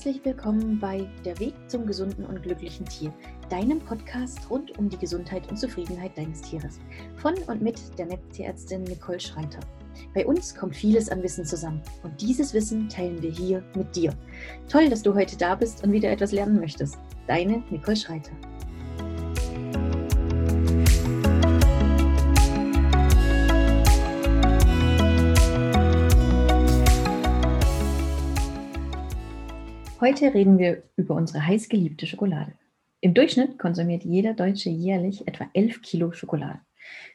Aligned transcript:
Herzlich 0.00 0.24
willkommen 0.24 0.78
bei 0.80 1.06
Der 1.26 1.38
Weg 1.40 1.52
zum 1.66 1.84
gesunden 1.84 2.24
und 2.24 2.42
glücklichen 2.42 2.86
Tier, 2.86 3.12
deinem 3.50 3.80
Podcast 3.80 4.38
rund 4.48 4.78
um 4.78 4.88
die 4.88 4.96
Gesundheit 4.96 5.46
und 5.50 5.58
Zufriedenheit 5.58 6.16
deines 6.16 6.40
Tieres. 6.40 6.80
Von 7.18 7.34
und 7.48 7.60
mit 7.60 7.78
der 7.98 8.06
Netztierärztin 8.06 8.84
Nicole 8.84 9.20
Schreiter. 9.20 9.60
Bei 10.14 10.26
uns 10.26 10.54
kommt 10.54 10.74
vieles 10.74 11.10
an 11.10 11.22
Wissen 11.22 11.44
zusammen 11.44 11.82
und 12.02 12.18
dieses 12.18 12.54
Wissen 12.54 12.88
teilen 12.88 13.20
wir 13.20 13.30
hier 13.30 13.62
mit 13.76 13.94
dir. 13.94 14.14
Toll, 14.70 14.88
dass 14.88 15.02
du 15.02 15.14
heute 15.14 15.36
da 15.36 15.54
bist 15.54 15.84
und 15.84 15.92
wieder 15.92 16.10
etwas 16.10 16.32
lernen 16.32 16.58
möchtest. 16.58 16.96
Deine 17.26 17.62
Nicole 17.68 17.96
Schreiter. 17.98 18.32
Heute 30.00 30.32
reden 30.32 30.58
wir 30.58 30.82
über 30.96 31.14
unsere 31.14 31.46
heißgeliebte 31.46 32.06
Schokolade. 32.06 32.52
Im 33.02 33.12
Durchschnitt 33.12 33.58
konsumiert 33.58 34.02
jeder 34.02 34.32
Deutsche 34.32 34.70
jährlich 34.70 35.28
etwa 35.28 35.46
11 35.52 35.82
Kilo 35.82 36.12
Schokolade. 36.12 36.58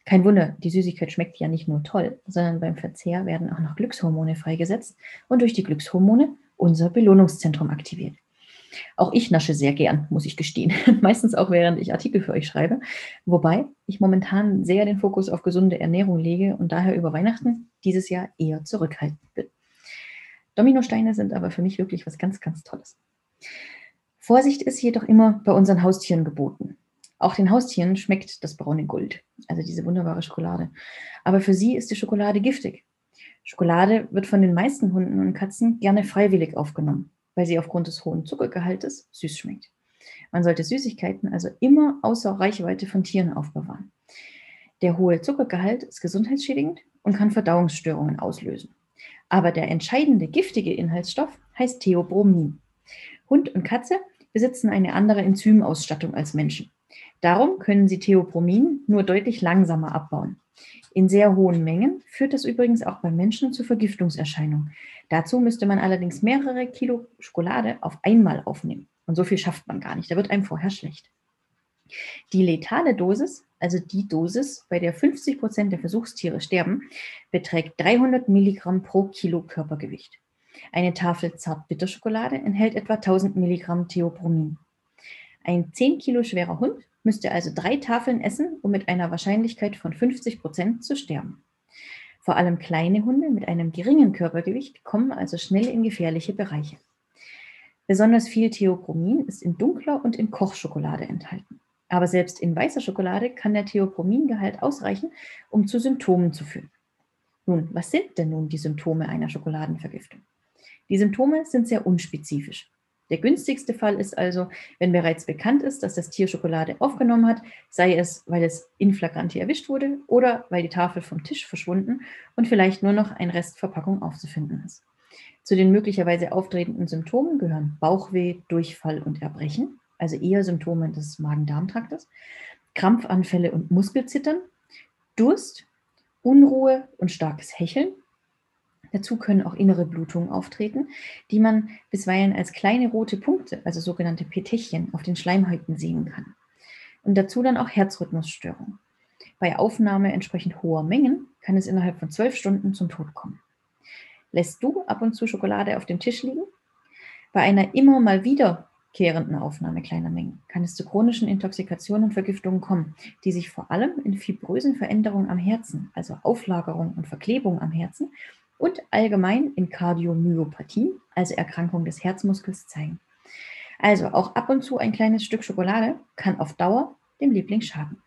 Kein 0.05 0.23
Wunder, 0.23 0.55
die 0.59 0.69
Süßigkeit 0.69 1.11
schmeckt 1.11 1.39
ja 1.39 1.47
nicht 1.47 1.67
nur 1.67 1.81
toll, 1.81 2.19
sondern 2.27 2.59
beim 2.59 2.77
Verzehr 2.77 3.25
werden 3.25 3.51
auch 3.51 3.57
noch 3.57 3.75
Glückshormone 3.75 4.35
freigesetzt 4.35 4.95
und 5.27 5.41
durch 5.41 5.53
die 5.53 5.63
Glückshormone 5.63 6.35
unser 6.57 6.91
Belohnungszentrum 6.91 7.71
aktiviert. 7.71 8.17
Auch 8.97 9.13
ich 9.13 9.31
nasche 9.31 9.55
sehr 9.55 9.73
gern, 9.73 10.05
muss 10.11 10.27
ich 10.27 10.37
gestehen. 10.37 10.71
Meistens 11.01 11.33
auch 11.33 11.49
während 11.49 11.81
ich 11.81 11.91
Artikel 11.91 12.21
für 12.21 12.33
euch 12.33 12.45
schreibe. 12.45 12.81
Wobei 13.25 13.65
ich 13.87 13.99
momentan 13.99 14.63
sehr 14.63 14.85
den 14.85 14.99
Fokus 14.99 15.29
auf 15.29 15.41
gesunde 15.41 15.79
Ernährung 15.79 16.19
lege 16.19 16.55
und 16.55 16.71
daher 16.71 16.95
über 16.95 17.13
Weihnachten 17.13 17.71
dieses 17.83 18.09
Jahr 18.09 18.29
eher 18.37 18.63
zurückhaltend 18.63 19.33
bin. 19.33 19.47
Dominosteine 20.55 21.13
sind 21.13 21.33
aber 21.33 21.51
für 21.51 21.61
mich 21.61 21.77
wirklich 21.77 22.05
was 22.07 22.17
ganz, 22.17 22.39
ganz 22.39 22.63
Tolles. 22.63 22.97
Vorsicht 24.19 24.61
ist 24.63 24.81
jedoch 24.81 25.03
immer 25.03 25.41
bei 25.45 25.51
unseren 25.51 25.83
Haustieren 25.83 26.25
geboten. 26.25 26.77
Auch 27.17 27.35
den 27.35 27.51
Haustieren 27.51 27.95
schmeckt 27.95 28.43
das 28.43 28.57
braune 28.57 28.85
Gold, 28.85 29.23
also 29.47 29.61
diese 29.61 29.85
wunderbare 29.85 30.21
Schokolade. 30.21 30.71
Aber 31.23 31.41
für 31.41 31.53
sie 31.53 31.75
ist 31.75 31.91
die 31.91 31.95
Schokolade 31.95 32.41
giftig. 32.41 32.85
Schokolade 33.43 34.07
wird 34.11 34.25
von 34.27 34.41
den 34.41 34.53
meisten 34.53 34.93
Hunden 34.93 35.19
und 35.19 35.33
Katzen 35.33 35.79
gerne 35.79 36.03
freiwillig 36.03 36.57
aufgenommen, 36.57 37.11
weil 37.35 37.45
sie 37.45 37.59
aufgrund 37.59 37.87
des 37.87 38.03
hohen 38.03 38.25
Zuckergehaltes 38.25 39.07
süß 39.11 39.37
schmeckt. 39.37 39.71
Man 40.31 40.43
sollte 40.43 40.63
Süßigkeiten 40.63 41.31
also 41.31 41.49
immer 41.59 41.99
außer 42.01 42.31
Reichweite 42.31 42.87
von 42.87 43.03
Tieren 43.03 43.33
aufbewahren. 43.33 43.91
Der 44.81 44.97
hohe 44.97 45.21
Zuckergehalt 45.21 45.83
ist 45.83 46.01
gesundheitsschädigend 46.01 46.79
und 47.03 47.15
kann 47.15 47.31
Verdauungsstörungen 47.31 48.19
auslösen. 48.19 48.75
Aber 49.29 49.51
der 49.51 49.69
entscheidende 49.69 50.27
giftige 50.27 50.73
Inhaltsstoff 50.73 51.37
heißt 51.57 51.81
Theobromin. 51.81 52.59
Hund 53.29 53.53
und 53.53 53.63
Katze 53.63 53.95
besitzen 54.33 54.69
eine 54.69 54.93
andere 54.93 55.21
Enzymausstattung 55.21 56.13
als 56.13 56.33
Menschen. 56.33 56.71
Darum 57.21 57.59
können 57.59 57.87
sie 57.87 57.99
Theobromin 57.99 58.81
nur 58.87 59.03
deutlich 59.03 59.41
langsamer 59.41 59.95
abbauen. 59.95 60.39
In 60.93 61.09
sehr 61.09 61.35
hohen 61.35 61.63
Mengen 61.63 62.03
führt 62.07 62.33
das 62.33 62.45
übrigens 62.45 62.83
auch 62.83 63.01
beim 63.01 63.15
Menschen 63.15 63.51
zu 63.51 63.63
Vergiftungserscheinungen. 63.63 64.73
Dazu 65.09 65.39
müsste 65.39 65.65
man 65.65 65.79
allerdings 65.79 66.21
mehrere 66.21 66.67
Kilo 66.67 67.07
Schokolade 67.19 67.77
auf 67.81 67.97
einmal 68.03 68.43
aufnehmen. 68.45 68.87
Und 69.05 69.15
so 69.15 69.23
viel 69.23 69.37
schafft 69.37 69.67
man 69.67 69.79
gar 69.79 69.95
nicht. 69.95 70.09
Da 70.09 70.15
wird 70.15 70.31
einem 70.31 70.43
vorher 70.43 70.69
schlecht. 70.69 71.11
Die 72.33 72.45
letale 72.45 72.95
Dosis, 72.95 73.43
also 73.59 73.79
die 73.79 74.07
Dosis, 74.07 74.65
bei 74.69 74.79
der 74.79 74.93
50 74.93 75.39
Prozent 75.39 75.71
der 75.71 75.79
Versuchstiere 75.79 76.41
sterben, 76.41 76.89
beträgt 77.31 77.79
300 77.79 78.27
Milligramm 78.29 78.83
pro 78.83 79.05
Kilo 79.05 79.41
Körpergewicht. 79.41 80.19
Eine 80.71 80.93
Tafel 80.93 81.35
Zartbitterschokolade 81.35 82.35
enthält 82.35 82.75
etwa 82.75 82.95
1000 82.95 83.35
Milligramm 83.35 83.87
Theobromin. 83.87 84.57
Ein 85.43 85.71
10 85.73 85.99
Kilo 85.99 86.23
schwerer 86.23 86.59
Hund 86.59 86.83
müsste 87.03 87.31
also 87.31 87.51
drei 87.53 87.77
Tafeln 87.77 88.21
essen, 88.21 88.57
um 88.61 88.71
mit 88.71 88.87
einer 88.87 89.11
Wahrscheinlichkeit 89.11 89.75
von 89.75 89.93
50 89.93 90.41
Prozent 90.41 90.83
zu 90.83 90.95
sterben. 90.95 91.43
Vor 92.19 92.35
allem 92.35 92.57
kleine 92.57 93.05
Hunde 93.05 93.29
mit 93.29 93.47
einem 93.47 93.71
geringen 93.71 94.11
Körpergewicht 94.11 94.83
kommen 94.83 95.11
also 95.11 95.37
schnell 95.37 95.67
in 95.67 95.83
gefährliche 95.83 96.33
Bereiche. 96.33 96.77
Besonders 97.85 98.27
viel 98.27 98.49
Theobromin 98.49 99.25
ist 99.27 99.43
in 99.43 99.59
dunkler 99.59 100.03
und 100.03 100.15
in 100.15 100.31
Kochschokolade 100.31 101.03
enthalten. 101.03 101.59
Aber 101.87 102.07
selbst 102.07 102.39
in 102.39 102.55
weißer 102.55 102.81
Schokolade 102.81 103.29
kann 103.29 103.53
der 103.53 103.65
Theobromingehalt 103.65 104.61
ausreichen, 104.61 105.11
um 105.49 105.67
zu 105.67 105.79
Symptomen 105.79 106.33
zu 106.33 106.43
führen. 106.43 106.71
Nun, 107.45 107.69
was 107.73 107.91
sind 107.91 108.17
denn 108.17 108.29
nun 108.29 108.49
die 108.49 108.57
Symptome 108.57 109.07
einer 109.07 109.29
Schokoladenvergiftung? 109.29 110.21
Die 110.89 110.97
Symptome 110.97 111.45
sind 111.45 111.67
sehr 111.67 111.85
unspezifisch. 111.85 112.71
Der 113.11 113.19
günstigste 113.19 113.75
Fall 113.75 113.99
ist 113.99 114.17
also, 114.17 114.47
wenn 114.79 114.91
bereits 114.91 115.25
bekannt 115.25 115.61
ist, 115.61 115.83
dass 115.83 115.93
das 115.93 116.09
Tier 116.09 116.27
Schokolade 116.27 116.75
aufgenommen 116.79 117.27
hat, 117.27 117.41
sei 117.69 117.95
es, 117.95 118.23
weil 118.25 118.43
es 118.43 118.67
in 118.79 118.93
flagranti 118.93 119.39
erwischt 119.39 119.69
wurde 119.69 119.99
oder 120.07 120.45
weil 120.49 120.63
die 120.63 120.69
Tafel 120.69 121.03
vom 121.03 121.23
Tisch 121.23 121.45
verschwunden 121.45 122.01
und 122.35 122.47
vielleicht 122.47 122.81
nur 122.81 122.93
noch 122.93 123.11
ein 123.11 123.29
Rest 123.29 123.59
Verpackung 123.59 124.01
aufzufinden 124.01 124.63
ist. 124.65 124.83
Zu 125.43 125.55
den 125.55 125.71
möglicherweise 125.71 126.31
auftretenden 126.31 126.87
Symptomen 126.87 127.37
gehören 127.37 127.77
Bauchweh, 127.79 128.37
Durchfall 128.47 129.03
und 129.03 129.21
Erbrechen, 129.21 129.79
also 129.97 130.15
eher 130.15 130.43
Symptome 130.43 130.89
des 130.89 131.19
Magen-Darm-Traktes, 131.19 132.07
Krampfanfälle 132.73 133.51
und 133.51 133.71
Muskelzittern, 133.71 134.37
Durst, 135.15 135.65
Unruhe 136.21 136.87
und 136.97 137.11
starkes 137.11 137.57
Hecheln. 137.57 137.89
Dazu 138.91 139.17
können 139.17 139.43
auch 139.43 139.53
innere 139.53 139.85
Blutungen 139.85 140.29
auftreten, 140.29 140.89
die 141.31 141.39
man 141.39 141.69
bisweilen 141.89 142.33
als 142.33 142.51
kleine 142.53 142.89
rote 142.89 143.17
Punkte, 143.17 143.61
also 143.65 143.79
sogenannte 143.79 144.25
Petechien, 144.25 144.89
auf 144.93 145.03
den 145.03 145.15
Schleimhäuten 145.15 145.77
sehen 145.77 146.05
kann. 146.05 146.35
Und 147.03 147.15
dazu 147.15 147.43
dann 147.43 147.57
auch 147.57 147.69
Herzrhythmusstörungen. 147.69 148.79
Bei 149.39 149.57
Aufnahme 149.57 150.13
entsprechend 150.13 150.61
hoher 150.63 150.83
Mengen 150.83 151.27
kann 151.41 151.57
es 151.57 151.67
innerhalb 151.67 151.99
von 151.99 152.09
zwölf 152.09 152.35
Stunden 152.35 152.73
zum 152.73 152.89
Tod 152.89 153.13
kommen. 153.13 153.39
Lässt 154.31 154.63
du 154.63 154.83
ab 154.87 155.01
und 155.01 155.13
zu 155.13 155.27
Schokolade 155.27 155.77
auf 155.77 155.85
dem 155.85 155.99
Tisch 155.99 156.23
liegen? 156.23 156.43
Bei 157.31 157.41
einer 157.41 157.75
immer 157.75 157.99
mal 157.99 158.23
wieder 158.23 158.69
wiederkehrenden 158.95 159.35
Aufnahme 159.35 159.81
kleiner 159.81 160.09
Mengen 160.09 160.41
kann 160.47 160.63
es 160.63 160.75
zu 160.75 160.85
chronischen 160.85 161.27
Intoxikationen 161.27 162.05
und 162.05 162.13
Vergiftungen 162.13 162.61
kommen, 162.61 162.95
die 163.23 163.31
sich 163.31 163.49
vor 163.49 163.69
allem 163.69 163.99
in 164.03 164.17
fibrösen 164.17 164.75
Veränderungen 164.75 165.29
am 165.29 165.37
Herzen, 165.37 165.91
also 165.93 166.17
Auflagerung 166.23 166.93
und 166.95 167.07
Verklebung 167.07 167.61
am 167.61 167.71
Herzen 167.71 168.11
und 168.57 168.81
allgemein 168.91 169.51
in 169.55 169.69
Kardiomyopathien, 169.69 170.93
also 171.13 171.35
Erkrankung 171.35 171.83
des 171.83 172.03
Herzmuskels, 172.03 172.67
zeigen. 172.67 172.99
Also 173.79 174.07
auch 174.07 174.35
ab 174.35 174.49
und 174.49 174.63
zu 174.63 174.77
ein 174.77 174.93
kleines 174.93 175.25
Stück 175.25 175.43
Schokolade 175.43 175.95
kann 176.15 176.39
auf 176.39 176.53
Dauer 176.53 176.95
dem 177.19 177.31
Liebling 177.31 177.61
schaden. 177.61 178.01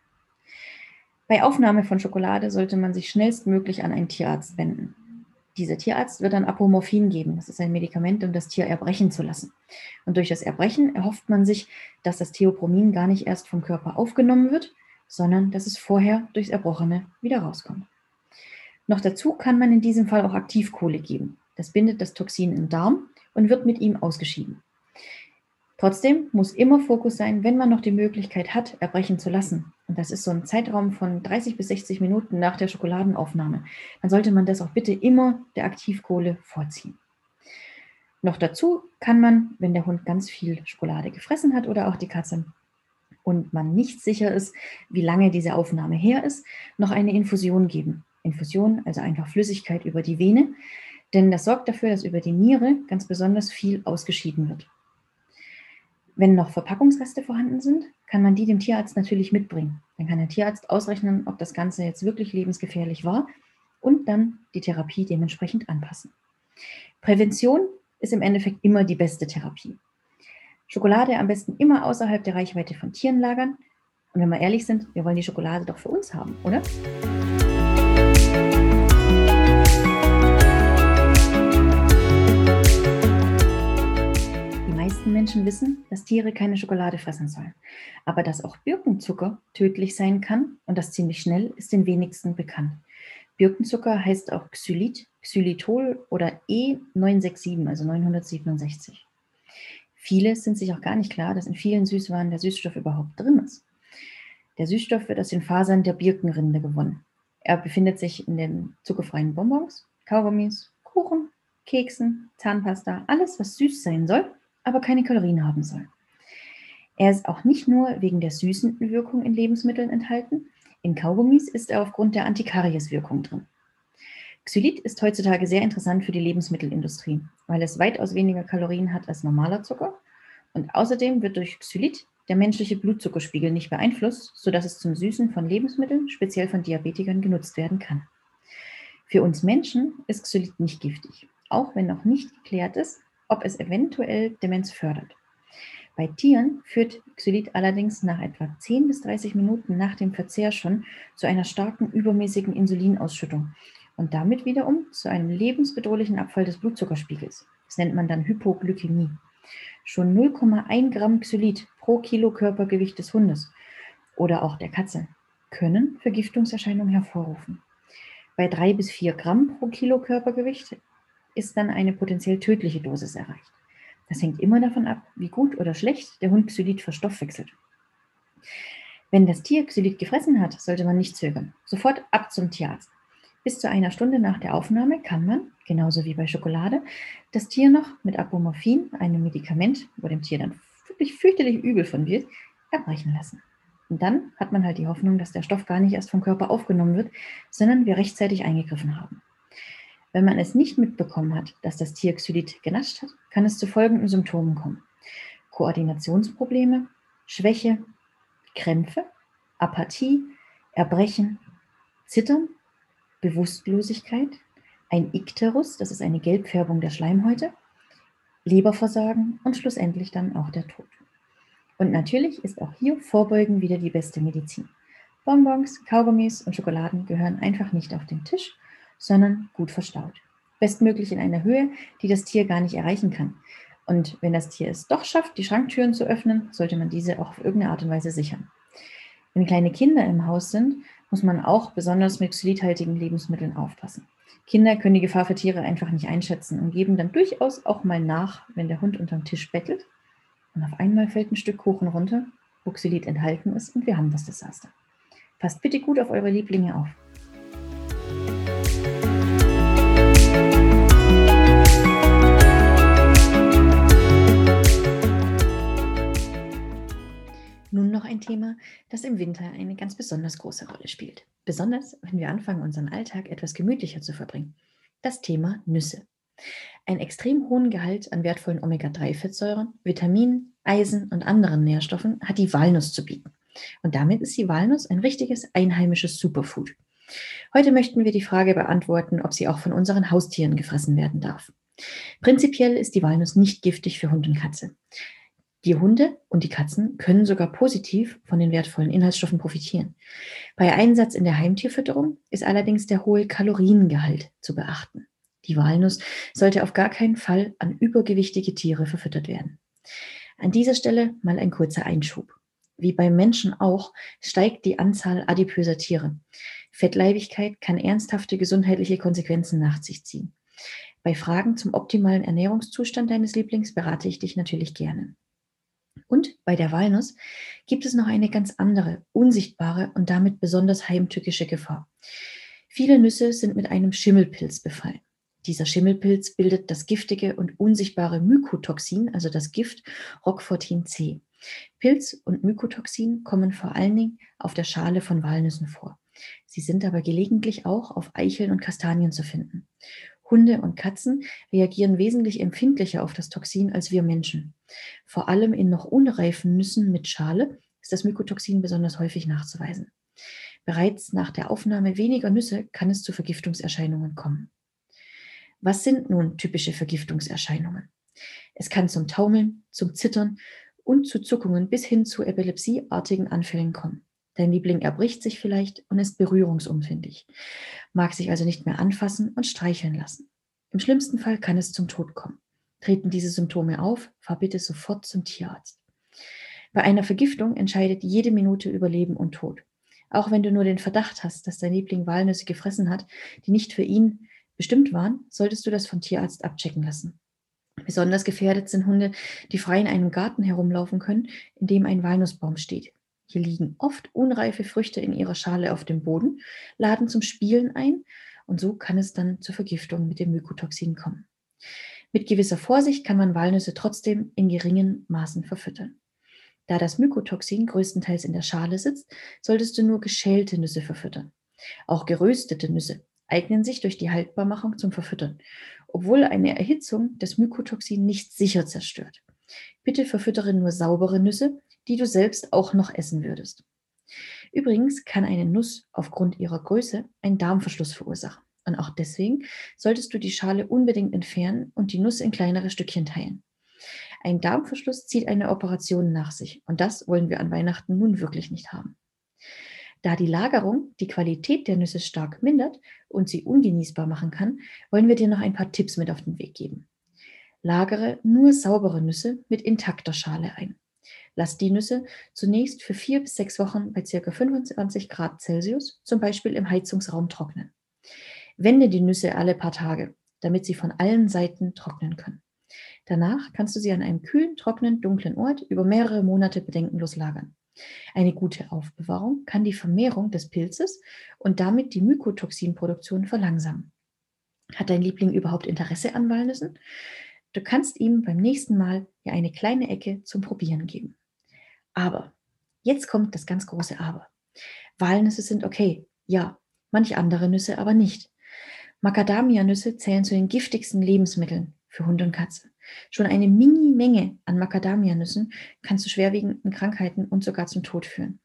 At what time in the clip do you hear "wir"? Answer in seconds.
74.27-74.41, 74.93-75.05, 197.85-197.97, 253.87-253.97, 272.19-272.29, 288.05-288.11, 353.91-354.03, 447.29-447.39, 455.07-455.15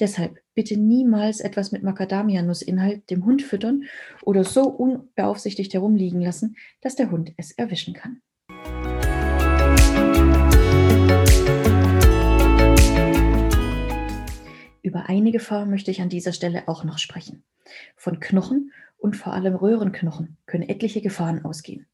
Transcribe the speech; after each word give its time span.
Deshalb 0.00 0.40
bitte 0.54 0.76
niemals 0.76 1.40
etwas 1.40 1.72
mit 1.72 1.82
Macadamia-Nussinhalt 1.82 3.08
dem 3.10 3.24
Hund 3.24 3.42
füttern 3.42 3.84
oder 4.22 4.44
so 4.44 4.62
unbeaufsichtigt 4.62 5.74
herumliegen 5.74 6.20
lassen, 6.20 6.56
dass 6.80 6.96
der 6.96 7.10
Hund 7.10 7.32
es 7.36 7.52
erwischen 7.52 7.94
kann. 7.94 8.22
Über 14.88 15.10
eine 15.10 15.32
Gefahr 15.32 15.66
möchte 15.66 15.90
ich 15.90 16.00
an 16.00 16.08
dieser 16.08 16.32
Stelle 16.32 16.66
auch 16.66 16.82
noch 16.82 16.96
sprechen. 16.96 17.42
Von 17.94 18.20
Knochen 18.20 18.72
und 18.96 19.18
vor 19.18 19.34
allem 19.34 19.54
Röhrenknochen 19.54 20.38
können 20.46 20.66
etliche 20.66 21.02
Gefahren 21.02 21.44
ausgehen. 21.44 21.86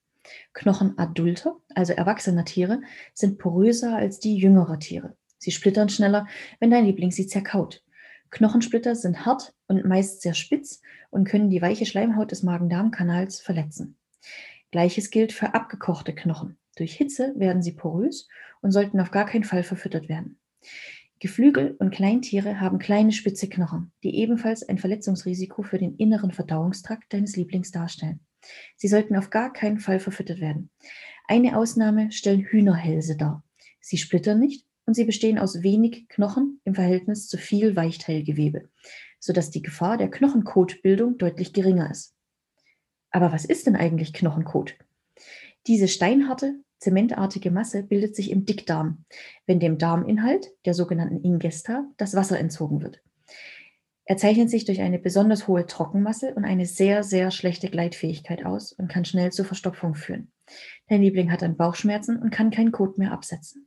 Knochen 0.53 0.97
adulter, 0.97 1.57
also 1.75 1.93
erwachsener 1.93 2.45
Tiere, 2.45 2.83
sind 3.13 3.41
poröser 3.41 3.97
als 3.97 4.21
die 4.21 4.37
jüngerer 4.37 4.79
Tiere. 4.79 5.17
Sie 5.39 5.51
splittern 5.51 5.89
schneller, 5.89 6.29
wenn 6.61 6.71
dein 6.71 6.85
Liebling 6.85 7.11
sie 7.11 7.27
zerkaut. 7.27 7.83
Knochensplitter 8.31 8.95
sind 8.95 9.27
hart 9.27 9.55
und 9.67 9.85
meist 9.85 10.23
sehr 10.23 10.35
spitz 10.35 10.81
und 11.11 11.25
können 11.25 11.51
die 11.51 11.63
weiche 11.63 11.87
Schleimhaut 11.87 12.31
des 12.31 12.45
Magen-Darm-Kanals 12.45 13.41
verletzen. 13.41 13.97
Gleiches 14.71 15.11
gilt 15.11 15.33
für 15.33 15.53
abgekochte 15.53 16.15
Knochen. 16.15 16.59
Durch 16.77 16.95
Hitze 16.95 17.33
werden 17.35 17.61
sie 17.61 17.73
porös 17.73 18.29
und 18.63 18.71
sollten 18.71 19.01
auf 19.01 19.11
gar 19.11 19.27
keinen 19.27 19.43
Fall 19.43 19.65
verfüttert 19.65 20.09
werden. 20.09 20.39
Geflügel 21.21 21.77
und 21.79 21.91
Kleintiere 21.91 22.61
haben 22.61 22.79
kleine 22.79 23.13
spitze 23.13 23.49
Knochen, 23.49 23.93
die 24.03 24.17
ebenfalls 24.17 24.63
ein 24.69 24.79
Verletzungsrisiko 24.79 25.63
für 25.63 25.79
den 25.79 25.97
inneren 25.97 26.33
Verdauungstrakt 26.33 27.13
deines 27.13 27.37
Lieblings 27.37 27.71
darstellen. 27.71 28.21
Sie 28.77 28.89
sollten 28.89 29.17
auf 29.17 29.31
gar 29.31 29.53
keinen 29.53 29.79
Fall 29.79 30.01
verfüttert 30.01 30.41
werden. 30.41 30.71
Eine 31.27 31.57
Ausnahme 31.57 32.13
stellen 32.13 32.43
Hühnerhälse 32.43 33.17
dar. 33.17 33.43
Sie 33.81 33.97
splittern 33.97 34.39
nicht 34.39 34.67
und 34.87 34.95
sie 34.95 35.05
bestehen 35.05 35.39
aus 35.39 35.63
wenig 35.63 36.09
Knochen 36.09 36.61
im 36.65 36.75
Verhältnis 36.75 37.29
zu 37.29 37.39
viel 37.39 37.77
Weichteilgewebe, 37.77 38.69
sodass 39.19 39.51
die 39.51 39.63
Gefahr 39.63 39.97
der 39.97 40.11
Knochenkotbildung 40.11 41.17
deutlich 41.17 41.53
geringer 41.53 41.91
ist. 41.91 42.15
Aber 43.11 43.33
was 43.33 43.45
ist 43.45 43.67
denn 43.67 43.77
eigentlich 43.77 44.13
Knochenkot? 44.13 44.75
Diese 45.67 45.89
steinharte, 45.89 46.57
zementartige 46.79 47.51
Masse 47.51 47.83
bildet 47.83 48.15
sich 48.17 48.31
im 48.31 48.45
Dickdarm, 48.45 49.05
wenn 49.47 49.61
dem 49.61 49.79
Darminhalt, 49.79 50.53
der 50.65 50.75
sogenannten 50.75 51.23
Ingesta, 51.23 51.87
das 51.97 52.15
Wasser 52.15 52.39
entzogen 52.39 52.83
wird. 52.83 53.01
Er 54.07 54.19
zeichnet 54.19 54.51
sich 54.51 54.67
durch 54.67 54.83
eine 54.83 54.99
besonders 54.99 55.49
hohe 55.49 55.67
Trockenmasse 55.67 56.35
und 56.35 56.45
eine 56.45 56.67
sehr, 56.67 57.03
sehr 57.03 57.31
schlechte 57.31 57.71
Gleitfähigkeit 57.71 58.45
aus 58.45 58.73
und 58.73 58.89
kann 58.89 59.07
schnell 59.07 59.33
zur 59.33 59.47
Verstopfung 59.47 59.95
führen. 59.95 60.31
Dein 60.89 61.01
Liebling 61.01 61.33
hat 61.33 61.41
dann 61.41 61.57
Bauchschmerzen 61.57 62.19
und 62.19 62.31
kann 62.31 62.51
kein 62.51 62.71
Kot 62.71 62.99
mehr 62.99 63.13
absetzen. 63.13 63.67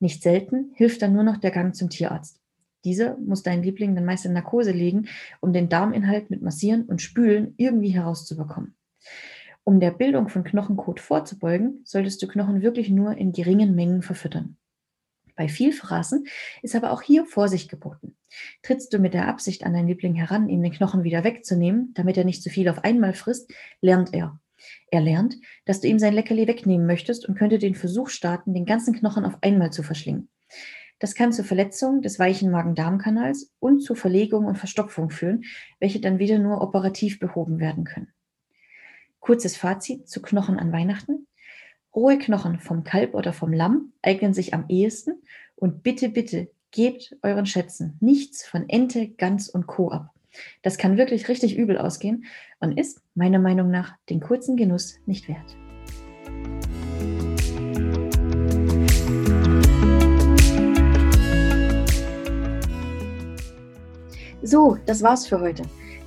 Nicht 0.00 0.22
selten 0.22 0.72
hilft 0.74 1.00
dann 1.00 1.12
nur 1.12 1.22
noch 1.22 1.36
der 1.36 1.52
Gang 1.52 1.76
zum 1.76 1.90
Tierarzt. 1.90 2.40
Dieser 2.84 3.16
muss 3.18 3.44
dein 3.44 3.62
Liebling 3.62 3.94
dann 3.94 4.04
meist 4.04 4.26
in 4.26 4.32
Narkose 4.32 4.72
legen, 4.72 5.06
um 5.40 5.52
den 5.52 5.68
Darminhalt 5.68 6.30
mit 6.30 6.42
Massieren 6.42 6.84
und 6.86 7.00
Spülen 7.00 7.54
irgendwie 7.56 7.90
herauszubekommen. 7.90 8.74
Um 9.64 9.78
der 9.78 9.92
Bildung 9.92 10.28
von 10.28 10.42
Knochenkot 10.42 10.98
vorzubeugen, 10.98 11.82
solltest 11.84 12.20
du 12.22 12.26
Knochen 12.26 12.62
wirklich 12.62 12.90
nur 12.90 13.16
in 13.16 13.32
geringen 13.32 13.74
Mengen 13.74 14.02
verfüttern. 14.02 14.56
Bei 15.36 15.48
Vielfraßen 15.48 16.26
ist 16.62 16.74
aber 16.74 16.90
auch 16.90 17.00
hier 17.00 17.24
Vorsicht 17.24 17.70
geboten. 17.70 18.16
Trittst 18.62 18.92
du 18.92 18.98
mit 18.98 19.14
der 19.14 19.28
Absicht 19.28 19.64
an 19.64 19.72
deinen 19.72 19.88
Liebling 19.88 20.14
heran, 20.14 20.48
ihm 20.48 20.62
den 20.62 20.72
Knochen 20.72 21.04
wieder 21.04 21.24
wegzunehmen, 21.24 21.92
damit 21.94 22.16
er 22.16 22.24
nicht 22.24 22.42
zu 22.42 22.50
viel 22.50 22.68
auf 22.68 22.84
einmal 22.84 23.14
frisst, 23.14 23.52
lernt 23.80 24.12
er. 24.12 24.38
Er 24.90 25.00
lernt, 25.00 25.36
dass 25.64 25.80
du 25.80 25.88
ihm 25.88 25.98
sein 25.98 26.14
Leckerli 26.14 26.46
wegnehmen 26.46 26.86
möchtest 26.86 27.28
und 27.28 27.36
könnte 27.36 27.58
den 27.58 27.74
Versuch 27.74 28.08
starten, 28.08 28.54
den 28.54 28.66
ganzen 28.66 28.94
Knochen 28.94 29.24
auf 29.24 29.38
einmal 29.42 29.72
zu 29.72 29.82
verschlingen. 29.82 30.28
Das 30.98 31.14
kann 31.14 31.32
zur 31.32 31.44
Verletzung 31.44 32.02
des 32.02 32.18
weichen 32.18 32.50
Magen-Darm-Kanals 32.50 33.52
und 33.58 33.80
zu 33.80 33.94
Verlegung 33.94 34.44
und 34.44 34.58
Verstopfung 34.58 35.10
führen, 35.10 35.44
welche 35.80 36.00
dann 36.00 36.18
wieder 36.18 36.38
nur 36.38 36.60
operativ 36.60 37.18
behoben 37.18 37.58
werden 37.58 37.84
können. 37.84 38.12
Kurzes 39.22 39.56
Fazit 39.56 40.08
zu 40.08 40.20
Knochen 40.20 40.58
an 40.58 40.72
Weihnachten. 40.72 41.28
Rohe 41.94 42.18
Knochen 42.18 42.58
vom 42.58 42.82
Kalb 42.82 43.14
oder 43.14 43.32
vom 43.32 43.52
Lamm 43.52 43.92
eignen 44.02 44.34
sich 44.34 44.52
am 44.52 44.64
ehesten 44.68 45.22
und 45.54 45.84
bitte, 45.84 46.08
bitte 46.08 46.50
gebt 46.72 47.16
euren 47.22 47.46
Schätzen 47.46 47.96
nichts 48.00 48.44
von 48.44 48.68
Ente, 48.68 49.10
Gans 49.10 49.48
und 49.48 49.68
Co. 49.68 49.92
ab. 49.92 50.10
Das 50.62 50.76
kann 50.76 50.98
wirklich 50.98 51.28
richtig 51.28 51.56
übel 51.56 51.78
ausgehen 51.78 52.24
und 52.58 52.76
ist 52.76 53.00
meiner 53.14 53.38
Meinung 53.38 53.70
nach 53.70 53.94
den 54.10 54.18
kurzen 54.18 54.56
Genuss 54.56 54.98
nicht 55.06 55.28
wert. 55.28 55.56
So, 64.42 64.78
das 64.84 65.00
war's 65.04 65.28
für 65.28 65.38
heute. 65.38 65.62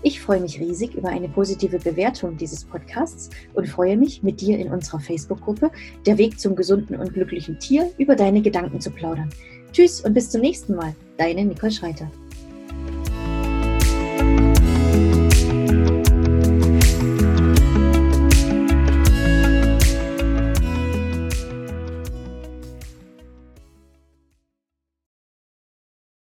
Ich 0.08 0.22
freue 0.22 0.40
mich 0.40 0.60
riesig 0.60 0.94
über 0.94 1.10
eine 1.10 1.28
positive 1.28 1.80
Bewertung 1.80 2.38
dieses 2.38 2.64
Podcasts 2.64 3.32
und 3.56 3.68
freue 3.68 3.98
mich, 3.98 4.22
mit 4.22 4.40
dir 4.40 4.60
in 4.60 4.72
unserer 4.72 5.00
Facebook-Gruppe 5.00 5.72
Der 6.06 6.20
Weg 6.20 6.40
zum 6.40 6.56
gesunden 6.56 6.96
und 6.98 7.12
glücklichen 7.12 7.58
Tier 7.58 7.90
über 7.98 8.16
deine 8.16 8.44
Gedanken 8.44 8.80
zu 8.80 8.92
plaudern. 8.92 9.32
Tschüss 9.72 10.02
und 10.02 10.14
bis 10.14 10.30
zum 10.30 10.42
nächsten 10.42 10.76
Mal. 10.76 10.96
Deine 11.18 11.44
Nicole 11.44 11.72
Schreiter. 11.72 12.08